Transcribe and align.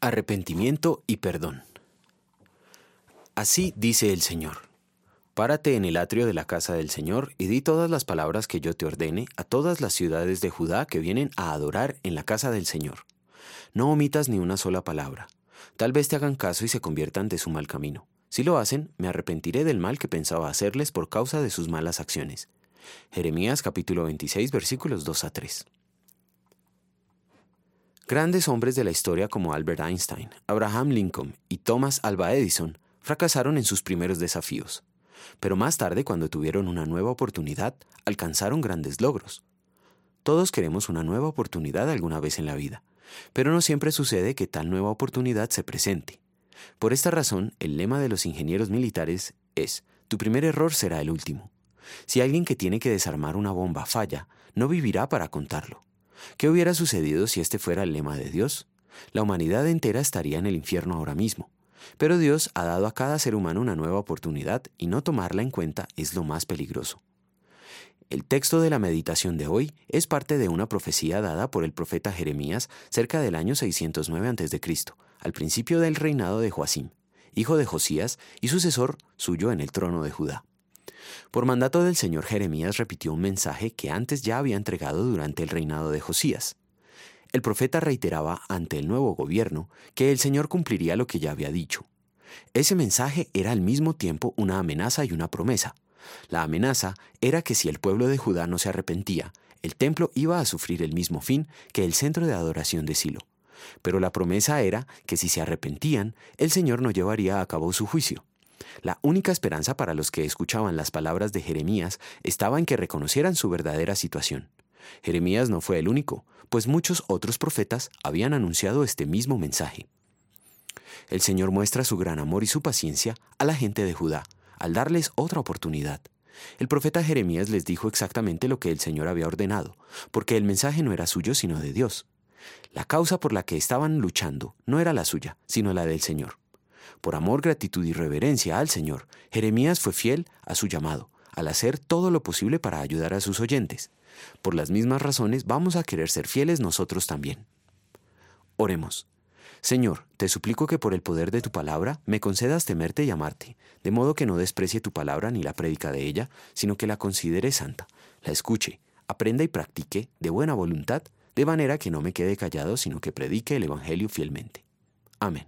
Arrepentimiento 0.00 1.02
y 1.08 1.16
perdón. 1.16 1.64
Así 3.34 3.74
dice 3.76 4.12
el 4.12 4.20
Señor. 4.20 4.58
Párate 5.34 5.74
en 5.74 5.84
el 5.84 5.96
atrio 5.96 6.24
de 6.24 6.34
la 6.34 6.44
casa 6.44 6.74
del 6.74 6.88
Señor 6.88 7.32
y 7.36 7.48
di 7.48 7.62
todas 7.62 7.90
las 7.90 8.04
palabras 8.04 8.46
que 8.46 8.60
yo 8.60 8.74
te 8.74 8.86
ordene 8.86 9.26
a 9.36 9.42
todas 9.42 9.80
las 9.80 9.92
ciudades 9.92 10.40
de 10.40 10.50
Judá 10.50 10.86
que 10.86 11.00
vienen 11.00 11.30
a 11.36 11.52
adorar 11.52 11.96
en 12.04 12.14
la 12.14 12.22
casa 12.22 12.52
del 12.52 12.64
Señor. 12.64 13.06
No 13.74 13.90
omitas 13.90 14.28
ni 14.28 14.38
una 14.38 14.56
sola 14.56 14.84
palabra. 14.84 15.26
Tal 15.76 15.90
vez 15.90 16.06
te 16.06 16.14
hagan 16.14 16.36
caso 16.36 16.64
y 16.64 16.68
se 16.68 16.80
conviertan 16.80 17.28
de 17.28 17.38
su 17.38 17.50
mal 17.50 17.66
camino. 17.66 18.06
Si 18.28 18.44
lo 18.44 18.58
hacen, 18.58 18.92
me 18.98 19.08
arrepentiré 19.08 19.64
del 19.64 19.80
mal 19.80 19.98
que 19.98 20.06
pensaba 20.06 20.48
hacerles 20.48 20.92
por 20.92 21.08
causa 21.08 21.42
de 21.42 21.50
sus 21.50 21.66
malas 21.68 21.98
acciones. 21.98 22.48
Jeremías 23.10 23.62
capítulo 23.62 24.04
26 24.04 24.52
versículos 24.52 25.02
2 25.02 25.24
a 25.24 25.30
3. 25.30 25.66
Grandes 28.10 28.48
hombres 28.48 28.74
de 28.74 28.84
la 28.84 28.90
historia 28.90 29.28
como 29.28 29.52
Albert 29.52 29.80
Einstein, 29.80 30.30
Abraham 30.46 30.88
Lincoln 30.88 31.36
y 31.50 31.58
Thomas 31.58 32.00
Alva 32.02 32.32
Edison 32.32 32.78
fracasaron 33.02 33.58
en 33.58 33.64
sus 33.64 33.82
primeros 33.82 34.18
desafíos, 34.18 34.82
pero 35.40 35.56
más 35.56 35.76
tarde, 35.76 36.04
cuando 36.04 36.30
tuvieron 36.30 36.68
una 36.68 36.86
nueva 36.86 37.10
oportunidad, 37.10 37.74
alcanzaron 38.06 38.62
grandes 38.62 39.02
logros. 39.02 39.42
Todos 40.22 40.52
queremos 40.52 40.88
una 40.88 41.02
nueva 41.02 41.28
oportunidad 41.28 41.90
alguna 41.90 42.18
vez 42.18 42.38
en 42.38 42.46
la 42.46 42.54
vida, 42.54 42.82
pero 43.34 43.52
no 43.52 43.60
siempre 43.60 43.92
sucede 43.92 44.34
que 44.34 44.46
tal 44.46 44.70
nueva 44.70 44.88
oportunidad 44.88 45.50
se 45.50 45.62
presente. 45.62 46.18
Por 46.78 46.94
esta 46.94 47.10
razón, 47.10 47.52
el 47.60 47.76
lema 47.76 48.00
de 48.00 48.08
los 48.08 48.24
ingenieros 48.24 48.70
militares 48.70 49.34
es, 49.54 49.84
tu 50.08 50.16
primer 50.16 50.46
error 50.46 50.72
será 50.72 51.02
el 51.02 51.10
último. 51.10 51.50
Si 52.06 52.22
alguien 52.22 52.46
que 52.46 52.56
tiene 52.56 52.80
que 52.80 52.88
desarmar 52.88 53.36
una 53.36 53.52
bomba 53.52 53.84
falla, 53.84 54.28
no 54.54 54.66
vivirá 54.66 55.10
para 55.10 55.28
contarlo. 55.28 55.82
¿Qué 56.36 56.48
hubiera 56.48 56.74
sucedido 56.74 57.26
si 57.26 57.40
este 57.40 57.58
fuera 57.58 57.82
el 57.82 57.92
lema 57.92 58.16
de 58.16 58.30
Dios? 58.30 58.66
La 59.12 59.22
humanidad 59.22 59.66
entera 59.66 60.00
estaría 60.00 60.38
en 60.38 60.46
el 60.46 60.56
infierno 60.56 60.94
ahora 60.94 61.14
mismo. 61.14 61.50
Pero 61.96 62.18
Dios 62.18 62.50
ha 62.54 62.64
dado 62.64 62.86
a 62.86 62.94
cada 62.94 63.18
ser 63.18 63.34
humano 63.34 63.60
una 63.60 63.76
nueva 63.76 63.98
oportunidad 63.98 64.62
y 64.76 64.88
no 64.88 65.02
tomarla 65.02 65.42
en 65.42 65.50
cuenta 65.50 65.88
es 65.96 66.14
lo 66.14 66.24
más 66.24 66.46
peligroso. 66.46 67.02
El 68.10 68.24
texto 68.24 68.60
de 68.60 68.70
la 68.70 68.78
meditación 68.78 69.36
de 69.36 69.48
hoy 69.48 69.72
es 69.88 70.06
parte 70.06 70.38
de 70.38 70.48
una 70.48 70.68
profecía 70.68 71.20
dada 71.20 71.50
por 71.50 71.64
el 71.64 71.72
profeta 71.72 72.10
Jeremías 72.10 72.70
cerca 72.88 73.20
del 73.20 73.34
año 73.34 73.54
609 73.54 74.28
a.C., 74.28 74.60
al 75.20 75.32
principio 75.32 75.78
del 75.78 75.94
reinado 75.94 76.40
de 76.40 76.50
Joacim, 76.50 76.90
hijo 77.34 77.56
de 77.56 77.66
Josías 77.66 78.18
y 78.40 78.48
sucesor 78.48 78.96
suyo 79.16 79.52
en 79.52 79.60
el 79.60 79.72
trono 79.72 80.02
de 80.02 80.10
Judá. 80.10 80.44
Por 81.30 81.44
mandato 81.44 81.82
del 81.84 81.96
Señor 81.96 82.24
Jeremías 82.24 82.76
repitió 82.76 83.12
un 83.12 83.20
mensaje 83.20 83.72
que 83.72 83.90
antes 83.90 84.22
ya 84.22 84.38
había 84.38 84.56
entregado 84.56 85.04
durante 85.04 85.42
el 85.42 85.48
reinado 85.48 85.90
de 85.90 86.00
Josías. 86.00 86.56
El 87.32 87.42
profeta 87.42 87.80
reiteraba 87.80 88.42
ante 88.48 88.78
el 88.78 88.88
nuevo 88.88 89.14
gobierno 89.14 89.68
que 89.94 90.10
el 90.10 90.18
Señor 90.18 90.48
cumpliría 90.48 90.96
lo 90.96 91.06
que 91.06 91.18
ya 91.18 91.30
había 91.30 91.50
dicho. 91.50 91.84
Ese 92.54 92.74
mensaje 92.74 93.28
era 93.34 93.52
al 93.52 93.60
mismo 93.60 93.94
tiempo 93.94 94.34
una 94.36 94.58
amenaza 94.58 95.04
y 95.04 95.12
una 95.12 95.28
promesa. 95.28 95.74
La 96.28 96.42
amenaza 96.42 96.94
era 97.20 97.42
que 97.42 97.54
si 97.54 97.68
el 97.68 97.80
pueblo 97.80 98.06
de 98.06 98.16
Judá 98.16 98.46
no 98.46 98.58
se 98.58 98.70
arrepentía, 98.70 99.32
el 99.62 99.74
templo 99.76 100.10
iba 100.14 100.40
a 100.40 100.44
sufrir 100.44 100.82
el 100.82 100.94
mismo 100.94 101.20
fin 101.20 101.48
que 101.72 101.84
el 101.84 101.92
centro 101.92 102.26
de 102.26 102.32
adoración 102.32 102.86
de 102.86 102.94
Silo. 102.94 103.20
Pero 103.82 104.00
la 104.00 104.12
promesa 104.12 104.62
era 104.62 104.86
que 105.06 105.16
si 105.16 105.28
se 105.28 105.40
arrepentían, 105.40 106.14
el 106.36 106.50
Señor 106.50 106.80
no 106.80 106.90
llevaría 106.90 107.40
a 107.40 107.46
cabo 107.46 107.72
su 107.72 107.86
juicio. 107.86 108.24
La 108.82 108.98
única 109.02 109.32
esperanza 109.32 109.76
para 109.76 109.94
los 109.94 110.10
que 110.10 110.24
escuchaban 110.24 110.76
las 110.76 110.90
palabras 110.90 111.32
de 111.32 111.42
Jeremías 111.42 112.00
estaba 112.22 112.58
en 112.58 112.66
que 112.66 112.76
reconocieran 112.76 113.34
su 113.34 113.48
verdadera 113.48 113.94
situación. 113.94 114.48
Jeremías 115.02 115.50
no 115.50 115.60
fue 115.60 115.78
el 115.78 115.88
único, 115.88 116.24
pues 116.48 116.66
muchos 116.66 117.04
otros 117.08 117.38
profetas 117.38 117.90
habían 118.02 118.34
anunciado 118.34 118.84
este 118.84 119.06
mismo 119.06 119.38
mensaje. 119.38 119.86
El 121.08 121.20
Señor 121.20 121.50
muestra 121.50 121.84
su 121.84 121.96
gran 121.96 122.18
amor 122.18 122.42
y 122.42 122.46
su 122.46 122.62
paciencia 122.62 123.14
a 123.38 123.44
la 123.44 123.54
gente 123.54 123.84
de 123.84 123.94
Judá, 123.94 124.24
al 124.58 124.72
darles 124.72 125.12
otra 125.14 125.40
oportunidad. 125.40 126.00
El 126.58 126.68
profeta 126.68 127.02
Jeremías 127.02 127.48
les 127.48 127.64
dijo 127.64 127.88
exactamente 127.88 128.48
lo 128.48 128.58
que 128.58 128.70
el 128.70 128.80
Señor 128.80 129.08
había 129.08 129.26
ordenado, 129.26 129.76
porque 130.10 130.36
el 130.36 130.44
mensaje 130.44 130.82
no 130.82 130.92
era 130.92 131.06
suyo 131.06 131.34
sino 131.34 131.60
de 131.60 131.72
Dios. 131.72 132.06
La 132.72 132.84
causa 132.84 133.18
por 133.18 133.32
la 133.32 133.42
que 133.42 133.56
estaban 133.56 133.98
luchando 133.98 134.54
no 134.66 134.80
era 134.80 134.92
la 134.92 135.04
suya, 135.04 135.36
sino 135.46 135.72
la 135.74 135.86
del 135.86 136.00
Señor. 136.00 136.38
Por 137.00 137.14
amor, 137.14 137.42
gratitud 137.42 137.84
y 137.84 137.92
reverencia 137.92 138.58
al 138.58 138.68
Señor, 138.68 139.06
Jeremías 139.30 139.80
fue 139.80 139.92
fiel 139.92 140.26
a 140.44 140.54
su 140.54 140.66
llamado, 140.66 141.10
al 141.32 141.48
hacer 141.48 141.78
todo 141.78 142.10
lo 142.10 142.22
posible 142.22 142.58
para 142.58 142.80
ayudar 142.80 143.14
a 143.14 143.20
sus 143.20 143.40
oyentes. 143.40 143.90
Por 144.42 144.54
las 144.54 144.70
mismas 144.70 145.02
razones 145.02 145.44
vamos 145.44 145.76
a 145.76 145.82
querer 145.82 146.10
ser 146.10 146.26
fieles 146.26 146.60
nosotros 146.60 147.06
también. 147.06 147.46
Oremos. 148.56 149.06
Señor, 149.60 150.04
te 150.16 150.28
suplico 150.28 150.66
que 150.66 150.78
por 150.78 150.94
el 150.94 151.02
poder 151.02 151.30
de 151.30 151.40
tu 151.40 151.50
palabra 151.50 152.00
me 152.06 152.20
concedas 152.20 152.64
temerte 152.64 153.04
y 153.04 153.10
amarte, 153.10 153.56
de 153.82 153.90
modo 153.90 154.14
que 154.14 154.26
no 154.26 154.36
desprecie 154.36 154.80
tu 154.80 154.92
palabra 154.92 155.30
ni 155.30 155.42
la 155.42 155.52
prédica 155.52 155.90
de 155.92 156.02
ella, 156.02 156.30
sino 156.54 156.76
que 156.76 156.86
la 156.86 156.96
considere 156.96 157.50
santa, 157.50 157.86
la 158.22 158.32
escuche, 158.32 158.80
aprenda 159.08 159.42
y 159.42 159.48
practique 159.48 160.08
de 160.20 160.30
buena 160.30 160.54
voluntad, 160.54 161.02
de 161.34 161.46
manera 161.46 161.78
que 161.78 161.90
no 161.90 162.00
me 162.00 162.12
quede 162.12 162.36
callado, 162.36 162.76
sino 162.76 163.00
que 163.00 163.12
predique 163.12 163.56
el 163.56 163.64
Evangelio 163.64 164.08
fielmente. 164.08 164.64
Amén. 165.20 165.46